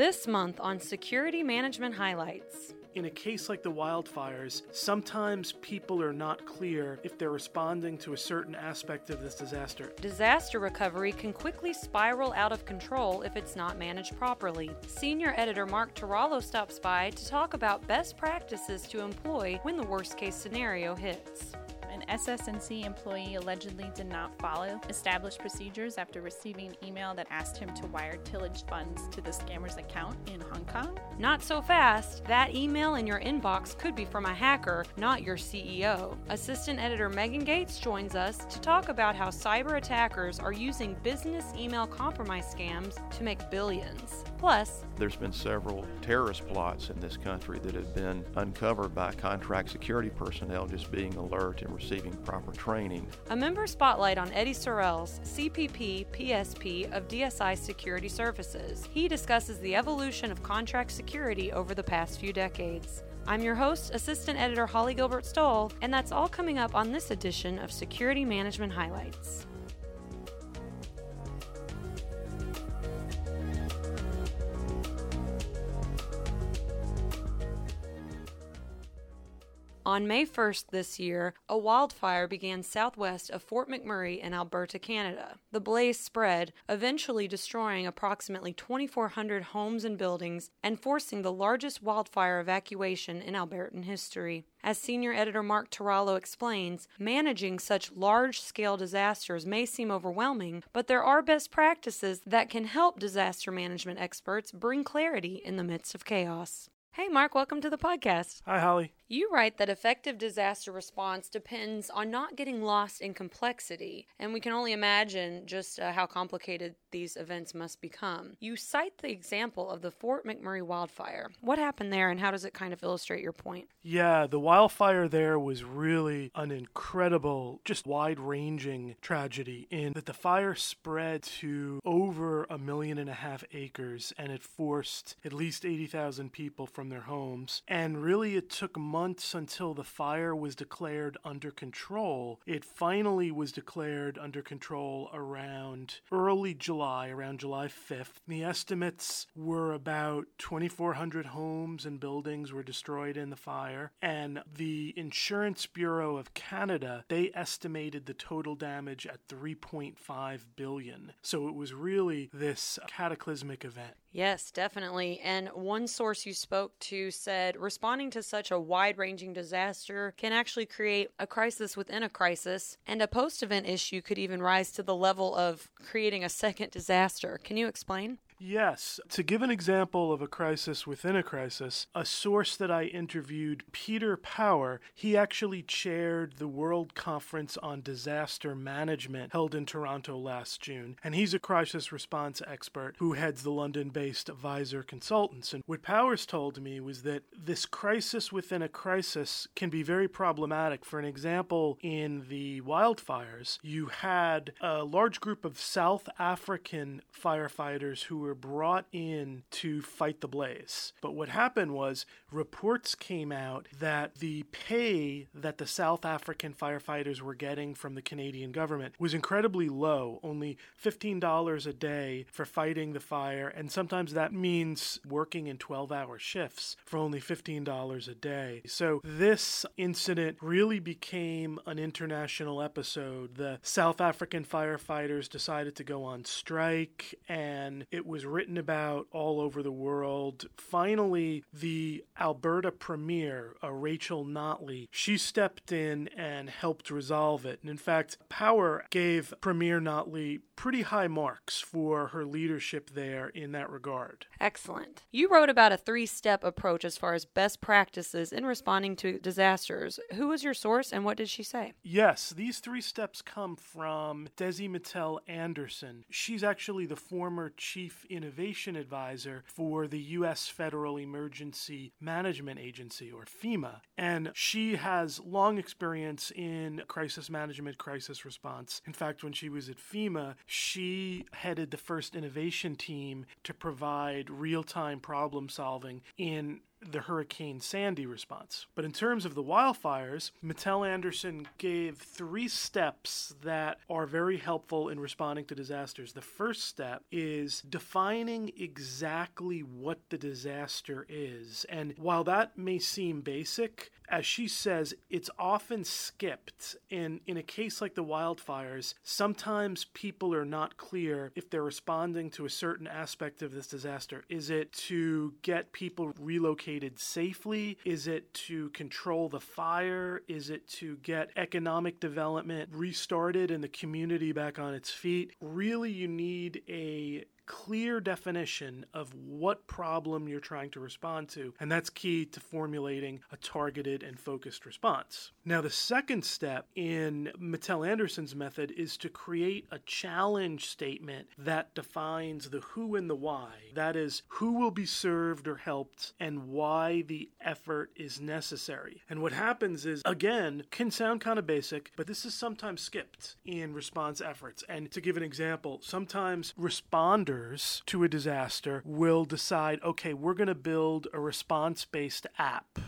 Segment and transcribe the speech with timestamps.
[0.00, 2.72] This month on Security Management Highlights.
[2.94, 8.14] In a case like the wildfires, sometimes people are not clear if they're responding to
[8.14, 9.92] a certain aspect of this disaster.
[10.00, 14.70] Disaster recovery can quickly spiral out of control if it's not managed properly.
[14.86, 19.86] Senior editor Mark Tarallo stops by to talk about best practices to employ when the
[19.86, 21.52] worst case scenario hits.
[22.10, 27.72] An employee allegedly did not follow established procedures after receiving an email that asked him
[27.74, 30.98] to wire tillage funds to the scammer's account in Hong Kong.
[31.18, 32.24] Not so fast.
[32.24, 36.16] That email in your inbox could be from a hacker, not your CEO.
[36.28, 41.44] Assistant editor Megan Gates joins us to talk about how cyber attackers are using business
[41.56, 44.24] email compromise scams to make billions.
[44.38, 49.70] Plus, there's been several terrorist plots in this country that have been uncovered by contract
[49.70, 53.06] security personnel just being alert and receiving proper training.
[53.30, 58.88] A member spotlight on Eddie Sorrells, CPP PSP of DSI Security Services.
[58.90, 63.02] He discusses the evolution of contract security over the past few decades.
[63.26, 67.10] I'm your host, Assistant Editor Holly Gilbert Stowell, and that's all coming up on this
[67.10, 69.46] edition of Security Management Highlights.
[79.90, 85.40] On May 1st this year, a wildfire began southwest of Fort McMurray in Alberta, Canada.
[85.50, 92.38] The blaze spread, eventually destroying approximately 2,400 homes and buildings and forcing the largest wildfire
[92.38, 94.44] evacuation in Albertan history.
[94.62, 100.86] As senior editor Mark Tarallo explains, managing such large scale disasters may seem overwhelming, but
[100.86, 105.96] there are best practices that can help disaster management experts bring clarity in the midst
[105.96, 106.70] of chaos.
[106.92, 108.42] Hey, Mark, welcome to the podcast.
[108.46, 108.92] Hi, Holly.
[109.12, 114.38] You write that effective disaster response depends on not getting lost in complexity, and we
[114.38, 118.36] can only imagine just uh, how complicated these events must become.
[118.38, 121.32] You cite the example of the Fort McMurray wildfire.
[121.40, 123.66] What happened there, and how does it kind of illustrate your point?
[123.82, 130.12] Yeah, the wildfire there was really an incredible, just wide ranging tragedy in that the
[130.12, 135.64] fire spread to over a million and a half acres and it forced at least
[135.64, 137.62] 80,000 people from their homes.
[137.66, 142.38] And really, it took months months until the fire was declared under control.
[142.44, 148.20] It finally was declared under control around early July, around July 5th.
[148.28, 154.92] The estimates were about 2,400 homes and buildings were destroyed in the fire, and the
[154.98, 161.14] Insurance Bureau of Canada they estimated the total damage at 3.5 billion.
[161.22, 163.94] So it was really this cataclysmic event.
[164.12, 165.20] Yes, definitely.
[165.20, 170.32] And one source you spoke to said responding to such a wide ranging disaster can
[170.32, 174.72] actually create a crisis within a crisis, and a post event issue could even rise
[174.72, 177.38] to the level of creating a second disaster.
[177.44, 178.18] Can you explain?
[178.42, 178.98] Yes.
[179.10, 183.64] To give an example of a crisis within a crisis, a source that I interviewed,
[183.70, 190.62] Peter Power, he actually chaired the World Conference on Disaster Management held in Toronto last
[190.62, 190.96] June.
[191.04, 195.52] And he's a crisis response expert who heads the London based Visor Consultants.
[195.52, 200.08] And what Powers told me was that this crisis within a crisis can be very
[200.08, 200.86] problematic.
[200.86, 208.04] For an example, in the wildfires, you had a large group of South African firefighters
[208.04, 210.92] who were were brought in to fight the blaze.
[211.00, 217.20] But what happened was reports came out that the pay that the South African firefighters
[217.20, 222.92] were getting from the Canadian government was incredibly low, only $15 a day for fighting
[222.92, 228.14] the fire, and sometimes that means working in 12 hour shifts for only $15 a
[228.14, 228.62] day.
[228.64, 233.34] So this incident really became an international episode.
[233.34, 239.06] The South African firefighters decided to go on strike, and it was was written about
[239.12, 240.44] all over the world.
[240.58, 247.60] Finally, the Alberta Premier, uh, Rachel Notley, she stepped in and helped resolve it.
[247.62, 253.52] And in fact, Power gave Premier Notley pretty high marks for her leadership there in
[253.52, 254.26] that regard.
[254.40, 255.02] Excellent.
[255.12, 259.18] You wrote about a three step approach as far as best practices in responding to
[259.18, 260.00] disasters.
[260.14, 261.74] Who was your source and what did she say?
[261.82, 266.04] Yes, these three steps come from Desi Matel Anderson.
[266.08, 270.48] She's actually the former chief innovation advisor for the U.S.
[270.48, 273.80] Federal Emergency Management Agency, or FEMA.
[273.98, 278.80] And she has long experience in crisis management, crisis response.
[278.86, 284.29] In fact, when she was at FEMA, she headed the first innovation team to provide
[284.30, 288.66] real time problem solving in the Hurricane Sandy response.
[288.74, 294.88] But in terms of the wildfires, Matel Anderson gave three steps that are very helpful
[294.88, 296.12] in responding to disasters.
[296.12, 301.66] The first step is defining exactly what the disaster is.
[301.68, 306.76] And while that may seem basic, as she says, it's often skipped.
[306.90, 312.30] And in a case like the wildfires, sometimes people are not clear if they're responding
[312.30, 314.24] to a certain aspect of this disaster.
[314.28, 317.78] Is it to get people relocated safely?
[317.84, 320.22] Is it to control the fire?
[320.28, 325.32] Is it to get economic development restarted and the community back on its feet?
[325.40, 331.70] Really, you need a clear definition of what problem you're trying to respond to, and
[331.70, 335.32] that's key to formulating a targeted and focused response.
[335.44, 341.74] Now, the second step in Matel Anderson's method is to create a challenge statement that
[341.74, 343.50] defines the who and the why.
[343.74, 349.02] That is, who will be served or helped and why the effort is necessary.
[349.10, 353.34] And what happens is, again, can sound kind of basic, but this is sometimes skipped
[353.44, 354.62] in response efforts.
[354.68, 357.39] And to give an example, sometimes responders
[357.86, 362.78] to a disaster will decide okay, we're going to build a response based app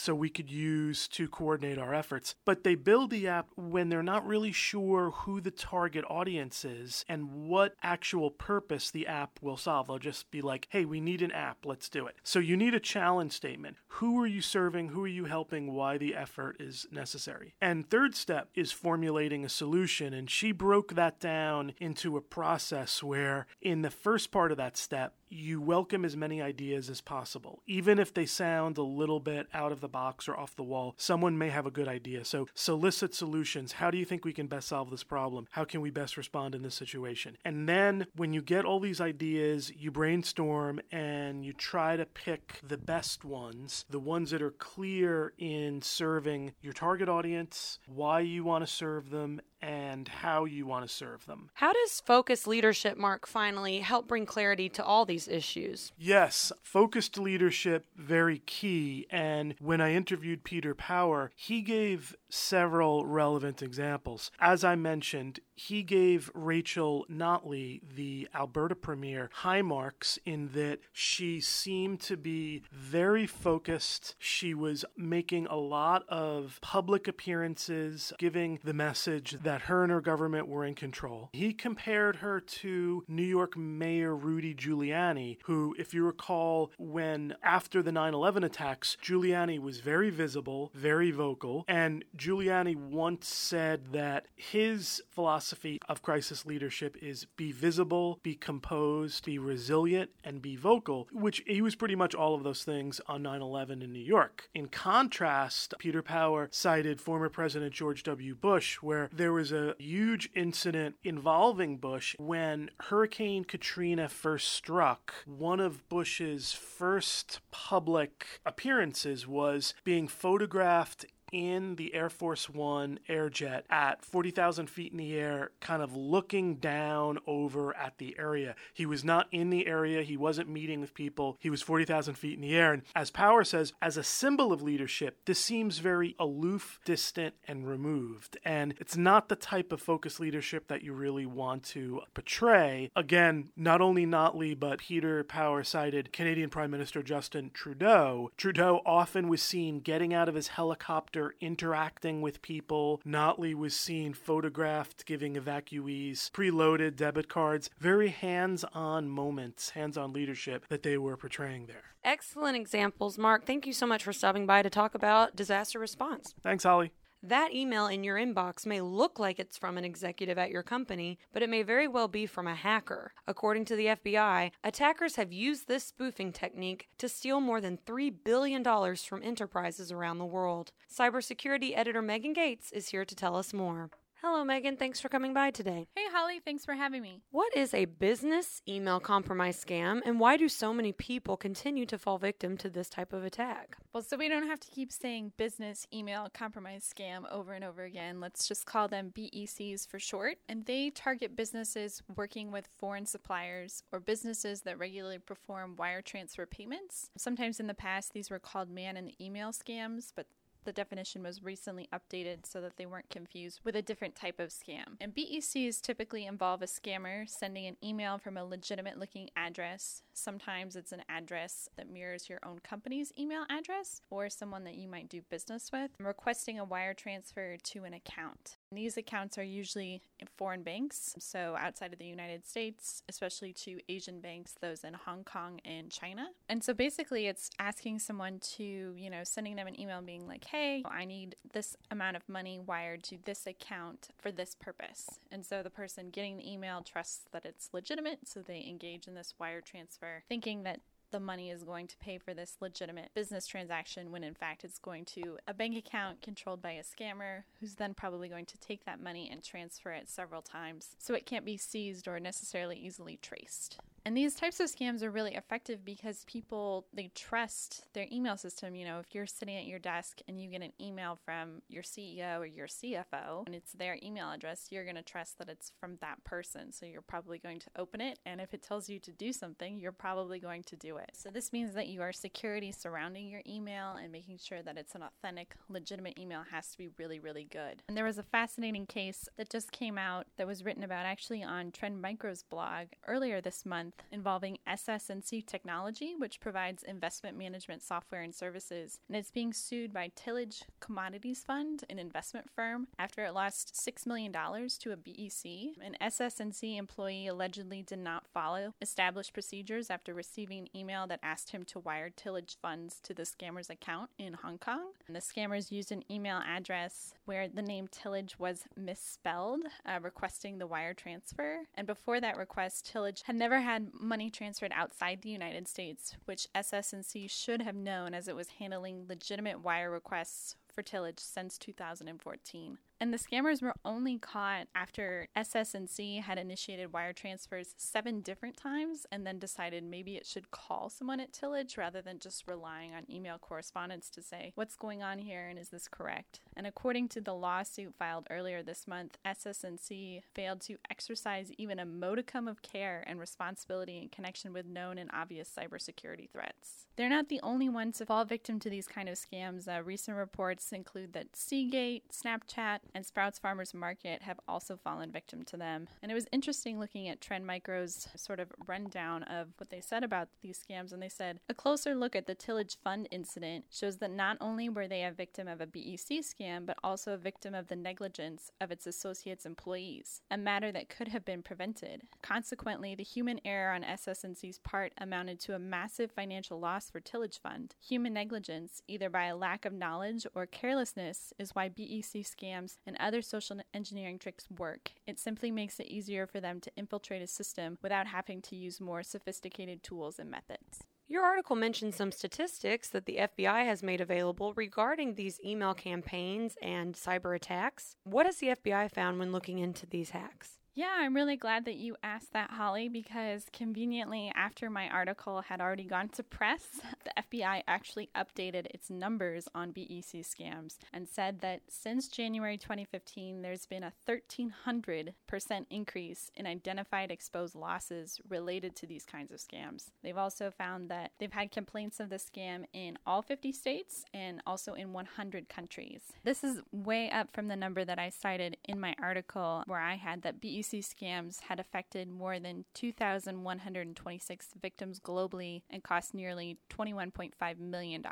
[0.00, 2.34] so we could use to coordinate our efforts.
[2.44, 7.04] But they build the app when they're not really sure who the target audience is
[7.08, 9.88] and what actual purpose the app will solve.
[9.88, 12.16] They'll just be like, hey, we need an app, let's do it.
[12.22, 13.76] So you need a challenge statement.
[13.88, 14.88] Who are you serving?
[14.88, 15.72] Who are you helping?
[15.74, 17.54] Why the effort is necessary.
[17.60, 20.14] And third step is formulating a solution.
[20.14, 24.76] And she broke that down into a process where in the first part of that
[24.76, 27.62] step, you welcome as many ideas as possible.
[27.66, 30.94] Even if they sound a little bit out of the box or off the wall,
[30.96, 32.24] someone may have a good idea.
[32.24, 33.72] So solicit solutions.
[33.72, 35.46] How do you think we can best solve this problem?
[35.50, 37.36] How can we best respond in this situation?
[37.44, 42.60] And then when you get all these ideas, you brainstorm and you try to pick
[42.66, 48.42] the best ones, the ones that are clear in serving your target audience, why you
[48.42, 51.50] want to serve them, and how you want to serve them.
[51.54, 55.92] How does focused leadership, Mark, finally help bring clarity to all these issues?
[55.98, 59.06] Yes, focused leadership, very key.
[59.10, 64.30] And when I interviewed Peter Power, he gave several relevant examples.
[64.38, 71.40] As I mentioned, he gave Rachel Notley, the Alberta Premier, high marks in that she
[71.40, 74.14] seemed to be very focused.
[74.18, 80.00] She was making a lot of public appearances, giving the message that her and her
[80.00, 81.28] government were in control.
[81.32, 87.82] He compared her to New York Mayor Rudy Giuliani, who, if you recall, when after
[87.82, 94.26] the 9 11 attacks, Giuliani was very visible, very vocal, and Giuliani once said that
[94.36, 95.49] his philosophy
[95.88, 101.62] of crisis leadership is be visible, be composed, be resilient, and be vocal, which he
[101.62, 104.48] was pretty much all of those things on 9 11 in New York.
[104.54, 108.34] In contrast, Peter Power cited former President George W.
[108.34, 115.14] Bush, where there was a huge incident involving Bush when Hurricane Katrina first struck.
[115.26, 123.62] One of Bush's first public appearances was being photographed in the Air Force One Airjet
[123.70, 128.54] at 40,000 feet in the air, kind of looking down over at the area.
[128.72, 132.34] He was not in the area, he wasn't meeting with people, he was 40,000 feet
[132.34, 132.72] in the air.
[132.72, 137.66] And as Power says, as a symbol of leadership, this seems very aloof, distant, and
[137.66, 138.38] removed.
[138.44, 142.90] And it's not the type of focused leadership that you really want to portray.
[142.96, 148.30] Again, not only Notley, but Peter Power cited Canadian Prime Minister Justin Trudeau.
[148.36, 153.00] Trudeau often was seen getting out of his helicopter interacting with people.
[153.06, 157.70] Notley was seen photographed giving evacuees preloaded debit cards.
[157.78, 161.84] Very hands on moments, hands on leadership that they were portraying there.
[162.02, 163.44] Excellent examples, Mark.
[163.44, 166.34] Thank you so much for stopping by to talk about disaster response.
[166.42, 166.92] Thanks, Holly.
[167.22, 171.18] That email in your inbox may look like it's from an executive at your company,
[171.34, 173.12] but it may very well be from a hacker.
[173.28, 178.14] According to the FBI, attackers have used this spoofing technique to steal more than $3
[178.24, 180.72] billion from enterprises around the world.
[180.90, 183.90] Cybersecurity editor Megan Gates is here to tell us more.
[184.22, 184.76] Hello, Megan.
[184.76, 185.88] Thanks for coming by today.
[185.96, 186.42] Hey, Holly.
[186.44, 187.22] Thanks for having me.
[187.30, 191.96] What is a business email compromise scam, and why do so many people continue to
[191.96, 193.78] fall victim to this type of attack?
[193.94, 197.82] Well, so we don't have to keep saying business email compromise scam over and over
[197.84, 198.20] again.
[198.20, 200.36] Let's just call them BECs for short.
[200.50, 206.44] And they target businesses working with foreign suppliers or businesses that regularly perform wire transfer
[206.44, 207.08] payments.
[207.16, 210.26] Sometimes in the past, these were called man in the email scams, but
[210.64, 214.50] the definition was recently updated so that they weren't confused with a different type of
[214.50, 214.96] scam.
[215.00, 220.76] And BECs typically involve a scammer sending an email from a legitimate looking address, Sometimes
[220.76, 225.08] it's an address that mirrors your own company's email address or someone that you might
[225.08, 228.58] do business with, requesting a wire transfer to an account.
[228.70, 230.02] These accounts are usually
[230.36, 235.24] foreign banks, so outside of the United States, especially to Asian banks, those in Hong
[235.24, 236.28] Kong and China.
[236.50, 240.44] And so basically, it's asking someone to, you know, sending them an email being like,
[240.44, 245.08] hey, I need this amount of money wired to this account for this purpose.
[245.32, 249.14] And so the person getting the email trusts that it's legitimate, so they engage in
[249.14, 253.46] this wire transfer, thinking that the money is going to pay for this legitimate business
[253.46, 257.74] transaction when in fact it's going to a bank account controlled by a scammer who's
[257.74, 261.44] then probably going to take that money and transfer it several times so it can't
[261.44, 263.78] be seized or necessarily easily traced.
[264.04, 268.74] And these types of scams are really effective because people they trust their email system.
[268.74, 271.82] You know, if you're sitting at your desk and you get an email from your
[271.82, 275.72] CEO or your CFO and it's their email address, you're going to trust that it's
[275.78, 276.72] from that person.
[276.72, 279.78] So you're probably going to open it and if it tells you to do something,
[279.78, 281.10] you're probably going to do it.
[281.12, 284.94] So this means that you are security surrounding your email and making sure that it's
[284.94, 287.82] an authentic, legitimate email has to be really really good.
[287.88, 291.42] And there was a fascinating case that just came out that was written about actually
[291.42, 297.82] on Trend Micro's blog earlier this month month involving SS&C Technology, which provides investment management
[297.82, 303.24] software and services, and it's being sued by Tillage Commodities Fund, an investment firm, after
[303.24, 305.84] it lost $6 million to a BEC.
[305.84, 311.50] An SS&C employee allegedly did not follow established procedures after receiving an email that asked
[311.50, 314.90] him to wire tillage funds to the scammer's account in Hong Kong.
[315.06, 320.58] And the scammers used an email address where the name tillage was misspelled, uh, requesting
[320.58, 321.64] the wire transfer.
[321.74, 326.16] And before that request, tillage had never had had money transferred outside the United States,
[326.24, 331.58] which SS&C should have known as it was handling legitimate wire requests for tillage since
[331.58, 332.78] 2014.
[333.00, 339.06] And the scammers were only caught after SS&C had initiated wire transfers seven different times
[339.10, 343.10] and then decided maybe it should call someone at Tillage rather than just relying on
[343.10, 346.40] email correspondence to say, what's going on here and is this correct?
[346.54, 351.86] And according to the lawsuit filed earlier this month, SS&C failed to exercise even a
[351.86, 356.86] modicum of care and responsibility in connection with known and obvious cybersecurity threats.
[356.96, 359.66] They're not the only ones to fall victim to these kind of scams.
[359.66, 365.44] Uh, recent reports include that Seagate, Snapchat, and Sprouts Farmers Market have also fallen victim
[365.44, 365.88] to them.
[366.02, 370.04] And it was interesting looking at Trend Micro's sort of rundown of what they said
[370.04, 370.92] about these scams.
[370.92, 374.68] And they said a closer look at the Tillage Fund incident shows that not only
[374.68, 378.50] were they a victim of a BEC scam, but also a victim of the negligence
[378.60, 382.02] of its associates' employees, a matter that could have been prevented.
[382.22, 387.40] Consequently, the human error on SS&C's part amounted to a massive financial loss for Tillage
[387.40, 387.74] Fund.
[387.80, 392.96] Human negligence, either by a lack of knowledge or carelessness, is why BEC scams and
[392.98, 394.92] other social engineering tricks work.
[395.06, 398.80] It simply makes it easier for them to infiltrate a system without having to use
[398.80, 400.84] more sophisticated tools and methods.
[401.10, 406.54] Your article mentions some statistics that the FBI has made available regarding these email campaigns
[406.62, 407.96] and cyber attacks.
[408.04, 410.59] What has the FBI found when looking into these hacks?
[410.74, 415.60] Yeah, I'm really glad that you asked that, Holly, because conveniently, after my article had
[415.60, 421.40] already gone to press, the FBI actually updated its numbers on BEC scams and said
[421.40, 428.86] that since January 2015, there's been a 1,300% increase in identified exposed losses related to
[428.86, 429.90] these kinds of scams.
[430.04, 434.40] They've also found that they've had complaints of the scam in all 50 states and
[434.46, 436.02] also in 100 countries.
[436.22, 439.96] This is way up from the number that I cited in my article, where I
[439.96, 447.58] had that BEC scams had affected more than 2,126 victims globally and cost nearly $21.5
[447.58, 448.04] million.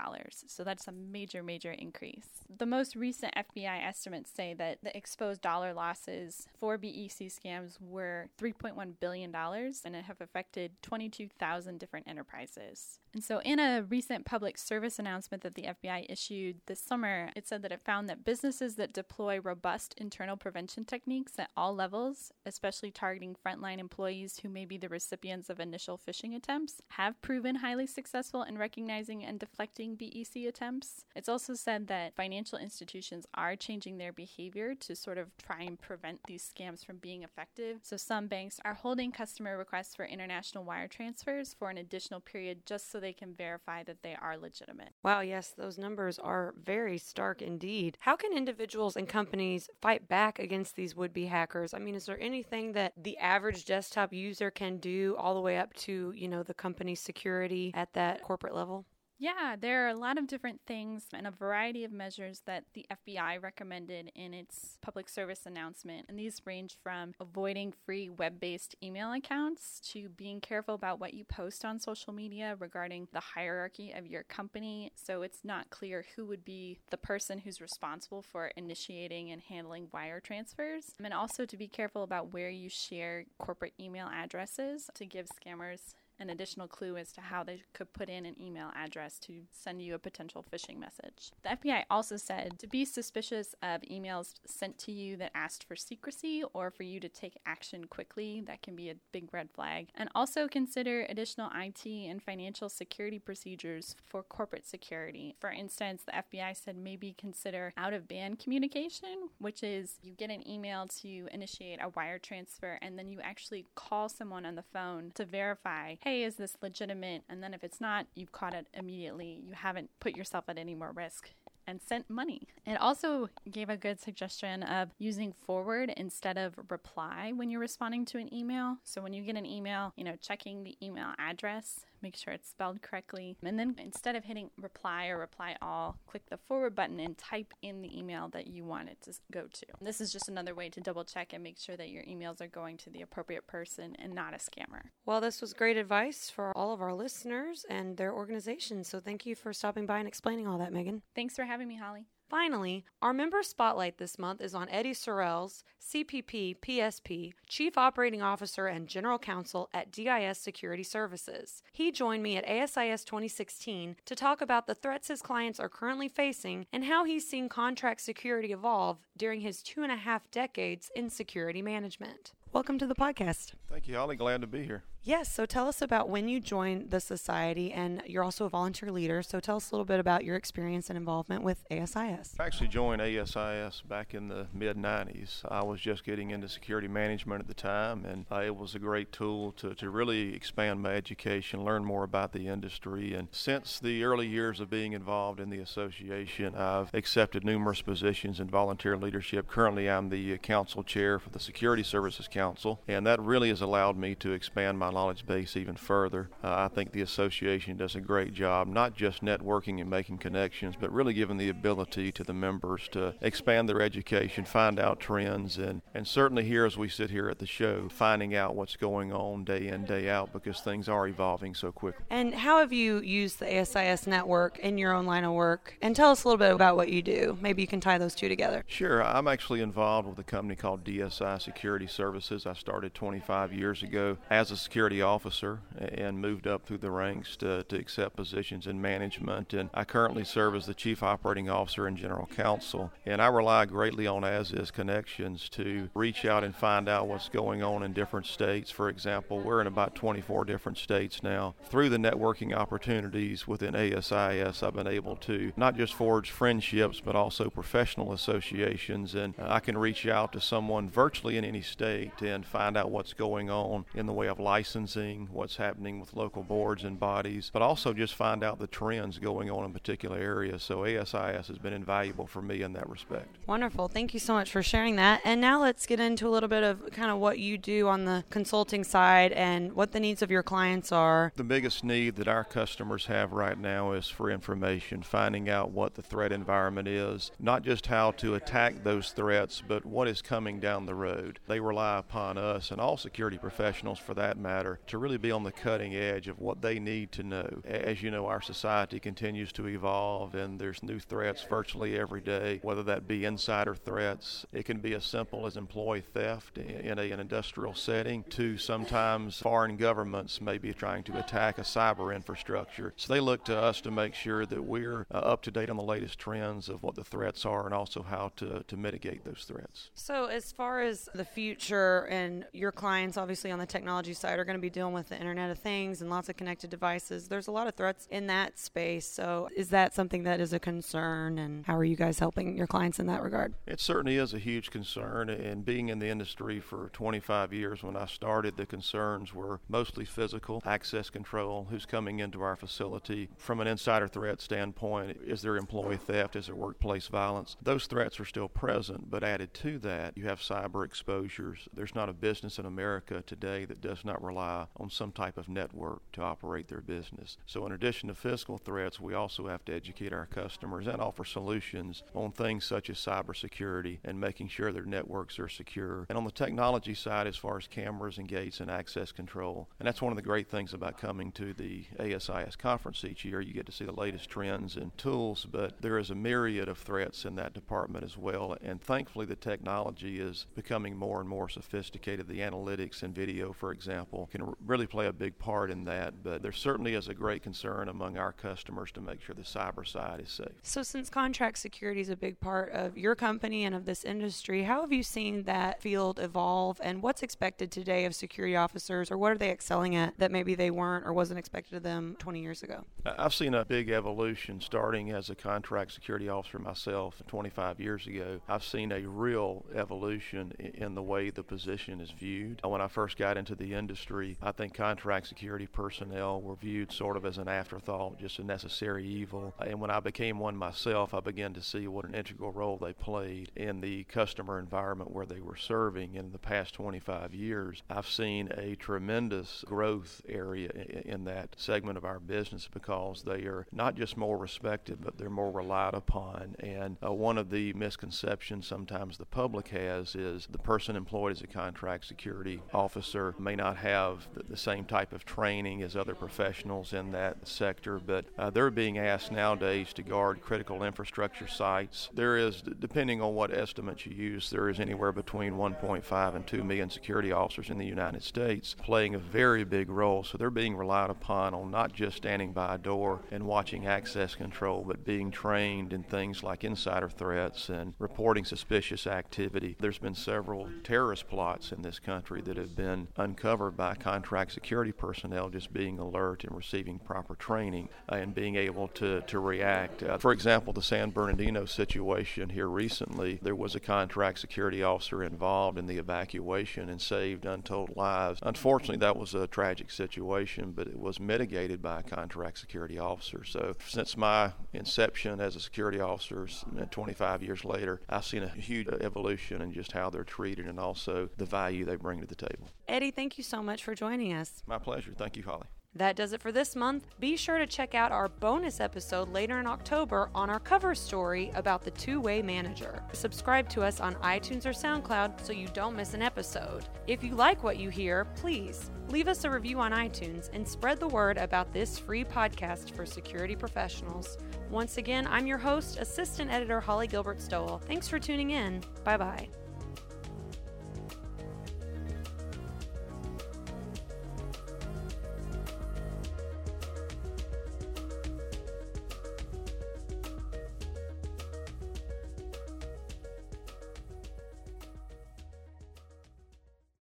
[0.46, 2.28] So that's a major, major increase.
[2.54, 8.28] The most recent FBI estimates say that the exposed dollar losses for BEC scams were
[8.40, 12.98] $3.1 billion and it have affected 22,000 different enterprises.
[13.14, 17.48] And so, in a recent public service announcement that the FBI issued this summer, it
[17.48, 22.32] said that it found that businesses that deploy robust internal prevention techniques at all levels,
[22.44, 27.56] especially targeting frontline employees who may be the recipients of initial phishing attempts, have proven
[27.56, 31.04] highly successful in recognizing and deflecting BEC attempts.
[31.16, 35.80] It's also said that financial institutions are changing their behavior to sort of try and
[35.80, 37.78] prevent these scams from being effective.
[37.82, 42.66] So, some banks are holding customer requests for international wire transfers for an additional period
[42.66, 44.90] just so they can verify that they are legitimate.
[45.02, 47.96] Wow, yes, those numbers are very stark indeed.
[48.00, 51.74] How can individuals and companies fight back against these would be hackers?
[51.74, 55.58] I mean, is there anything that the average desktop user can do all the way
[55.58, 58.86] up to, you know, the company's security at that corporate level?
[59.20, 62.86] Yeah, there are a lot of different things and a variety of measures that the
[62.88, 66.06] FBI recommended in its public service announcement.
[66.08, 71.14] And these range from avoiding free web based email accounts to being careful about what
[71.14, 74.92] you post on social media regarding the hierarchy of your company.
[74.94, 79.88] So it's not clear who would be the person who's responsible for initiating and handling
[79.92, 80.92] wire transfers.
[81.02, 85.94] And also to be careful about where you share corporate email addresses to give scammers
[86.20, 89.82] an additional clue as to how they could put in an email address to send
[89.82, 91.30] you a potential phishing message.
[91.42, 95.76] The FBI also said to be suspicious of emails sent to you that asked for
[95.76, 98.42] secrecy or for you to take action quickly.
[98.46, 99.88] That can be a big red flag.
[99.94, 105.36] And also consider additional IT and financial security procedures for corporate security.
[105.40, 110.30] For instance, the FBI said maybe consider out of band communication, which is you get
[110.30, 114.62] an email to initiate a wire transfer and then you actually call someone on the
[114.62, 117.22] phone to verify is this legitimate?
[117.28, 119.42] And then if it's not, you've caught it immediately.
[119.46, 121.30] You haven't put yourself at any more risk
[121.66, 122.48] and sent money.
[122.66, 128.06] It also gave a good suggestion of using forward instead of reply when you're responding
[128.06, 128.78] to an email.
[128.84, 132.48] So when you get an email, you know, checking the email address make sure it's
[132.48, 133.36] spelled correctly.
[133.42, 137.54] And then instead of hitting reply or reply all, click the forward button and type
[137.62, 139.66] in the email that you want it to go to.
[139.80, 142.48] This is just another way to double check and make sure that your emails are
[142.48, 144.82] going to the appropriate person and not a scammer.
[145.06, 148.88] Well, this was great advice for all of our listeners and their organizations.
[148.88, 151.02] So thank you for stopping by and explaining all that, Megan.
[151.14, 152.06] Thanks for having me, Holly.
[152.28, 158.66] Finally, our member spotlight this month is on Eddie Sorrells, CPP PSP, Chief Operating Officer
[158.66, 161.62] and General Counsel at DSI Security Services.
[161.72, 166.08] He joined me at ASIS 2016 to talk about the threats his clients are currently
[166.08, 170.90] facing and how he's seen contract security evolve during his two and a half decades
[170.94, 172.32] in security management.
[172.52, 173.52] Welcome to the podcast.
[173.70, 174.16] Thank you, Holly.
[174.16, 174.82] Glad to be here.
[175.08, 175.32] Yes.
[175.32, 179.22] So tell us about when you joined the society, and you're also a volunteer leader.
[179.22, 182.34] So tell us a little bit about your experience and involvement with ASIS.
[182.38, 185.50] I actually joined ASIS back in the mid 90s.
[185.50, 188.78] I was just getting into security management at the time, and uh, it was a
[188.78, 193.14] great tool to, to really expand my education, learn more about the industry.
[193.14, 198.40] And since the early years of being involved in the association, I've accepted numerous positions
[198.40, 199.48] in volunteer leadership.
[199.48, 203.96] Currently, I'm the council chair for the Security Services Council, and that really has allowed
[203.96, 206.28] me to expand my knowledge base even further.
[206.42, 210.74] Uh, I think the association does a great job, not just networking and making connections,
[210.78, 215.58] but really giving the ability to the members to expand their education, find out trends,
[215.58, 219.12] and, and certainly here as we sit here at the show, finding out what's going
[219.12, 222.04] on day in, day out, because things are evolving so quickly.
[222.10, 225.76] And how have you used the ASIS network in your own line of work?
[225.82, 227.38] And tell us a little bit about what you do.
[227.40, 228.64] Maybe you can tie those two together.
[228.66, 229.02] Sure.
[229.04, 232.46] I'm actually involved with a company called DSI Security Services services.
[232.46, 237.36] I started 25 years ago as a security officer and moved up through the ranks
[237.36, 239.52] to, to accept positions in management.
[239.52, 242.90] And I currently serve as the Chief Operating Officer and General Counsel.
[243.06, 247.62] And I rely greatly on ASIS connections to reach out and find out what's going
[247.62, 248.70] on in different states.
[248.70, 251.54] For example, we're in about 24 different states now.
[251.64, 257.16] Through the networking opportunities within ASIS, I've been able to not just forge friendships, but
[257.16, 259.14] also professional associations.
[259.14, 263.12] And I can reach out to someone virtually in any state and find out what's
[263.12, 267.62] going on in the way of licensing, what's happening with local boards and bodies, but
[267.62, 270.62] also just find out the trends going on in particular areas.
[270.62, 273.38] So ASIS has been invaluable for me in that respect.
[273.46, 273.88] Wonderful.
[273.88, 275.22] Thank you so much for sharing that.
[275.24, 278.04] And now let's get into a little bit of kind of what you do on
[278.04, 281.32] the consulting side and what the needs of your clients are.
[281.36, 285.94] The biggest need that our customers have right now is for information, finding out what
[285.94, 290.60] the threat environment is, not just how to attack those threats, but what is coming
[290.60, 291.40] down the road.
[291.46, 295.44] They rely upon us and all security professionals for that matter to really be on
[295.44, 297.62] the cutting edge of what they need to know.
[297.64, 302.60] As you know, our society continues to evolve and there's new threats virtually every day,
[302.62, 304.46] whether that be insider threats.
[304.52, 309.38] It can be as simple as employee theft in a, an industrial setting to sometimes
[309.38, 312.92] foreign governments may be trying to attack a cyber infrastructure.
[312.96, 315.76] So they look to us to make sure that we're uh, up to date on
[315.76, 319.44] the latest trends of what the threats are and also how to, to mitigate those
[319.46, 319.90] threats.
[319.94, 324.44] So, as far as the future, and your clients, obviously on the technology side, are
[324.48, 327.28] going to be dealing with the Internet of Things and lots of connected devices.
[327.28, 329.06] There's a lot of threats in that space.
[329.06, 331.38] So, is that something that is a concern?
[331.38, 333.52] And how are you guys helping your clients in that regard?
[333.66, 335.28] It certainly is a huge concern.
[335.28, 340.06] And being in the industry for 25 years, when I started, the concerns were mostly
[340.06, 343.28] physical, access control, who's coming into our facility.
[343.36, 346.36] From an insider threat standpoint, is there employee theft?
[346.36, 347.58] Is there workplace violence?
[347.62, 351.68] Those threats are still present, but added to that, you have cyber exposures.
[351.74, 355.36] There's not a business in America today that does not rely rely on some type
[355.36, 357.36] of network to operate their business.
[357.46, 361.24] So, in addition to physical threats, we also have to educate our customers and offer
[361.24, 366.06] solutions on things such as cybersecurity and making sure their networks are secure.
[366.08, 369.68] And on the technology side, as far as cameras and gates and access control.
[369.78, 373.40] And that's one of the great things about coming to the ASIS conference each year.
[373.40, 376.78] You get to see the latest trends and tools, but there is a myriad of
[376.78, 378.56] threats in that department as well.
[378.62, 382.28] And thankfully, the technology is becoming more and more sophisticated.
[382.28, 386.22] The analytics and video, for example, can really play a big part in that.
[386.22, 389.86] But there certainly is a great concern among our customers to make sure the cyber
[389.86, 390.48] side is safe.
[390.62, 394.64] So, since contract security is a big part of your company and of this industry,
[394.64, 399.18] how have you seen that field evolve and what's expected today of security officers or
[399.18, 402.40] what are they excelling at that maybe they weren't or wasn't expected of them 20
[402.40, 402.84] years ago?
[403.04, 408.40] I've seen a big evolution starting as a contract security officer myself 25 years ago.
[408.48, 412.60] I've seen a real evolution in the way the position is viewed.
[412.64, 417.16] When I first got into the industry, I think contract security personnel were viewed sort
[417.16, 419.54] of as an afterthought, just a necessary evil.
[419.64, 422.92] And when I became one myself, I began to see what an integral role they
[422.92, 426.14] played in the customer environment where they were serving.
[426.14, 430.70] In the past 25 years, I've seen a tremendous growth area
[431.04, 435.30] in that segment of our business because they are not just more respected, but they're
[435.30, 436.56] more relied upon.
[436.58, 441.42] And uh, one of the misconceptions sometimes the public has is the person employed as
[441.42, 446.14] a contract security officer may not have the, the same type of training as other
[446.14, 452.08] professionals in that sector, but uh, they're being asked nowadays to guard critical infrastructure sites.
[452.14, 456.64] There is, depending on what estimates you use, there is anywhere between 1.5 and 2
[456.64, 460.24] million security officers in the United States playing a very big role.
[460.24, 464.34] So they're being relied upon on not just standing by a door and watching access
[464.34, 469.76] control, but being trained in things like insider threats and reporting suspicious activity.
[469.78, 474.92] There's been several terrorist plots in this country that have been uncovered by contract security
[474.92, 480.02] personnel just being alert and receiving proper training uh, and being able to, to react.
[480.02, 485.22] Uh, for example, the San Bernardino situation here recently, there was a contract security officer
[485.22, 488.40] involved in the evacuation and saved untold lives.
[488.42, 493.44] Unfortunately, that was a tragic situation, but it was mitigated by a contract security officer.
[493.44, 496.48] So, since my inception as a security officer
[496.90, 501.28] 25 years later, I've seen a huge evolution in just how they're treated and also
[501.36, 502.68] the value they bring to the table.
[502.86, 504.62] Eddie, thank you so much for joining us.
[504.66, 505.12] My pleasure.
[505.16, 505.66] Thank you, Holly.
[505.94, 507.06] That does it for this month.
[507.18, 511.50] Be sure to check out our bonus episode later in October on our cover story
[511.54, 513.02] about the two way manager.
[513.12, 516.84] Subscribe to us on iTunes or SoundCloud so you don't miss an episode.
[517.06, 520.98] If you like what you hear, please leave us a review on iTunes and spread
[520.98, 524.38] the word about this free podcast for security professionals.
[524.70, 527.78] Once again, I'm your host, Assistant Editor Holly Gilbert Stowell.
[527.78, 528.82] Thanks for tuning in.
[529.04, 529.48] Bye bye.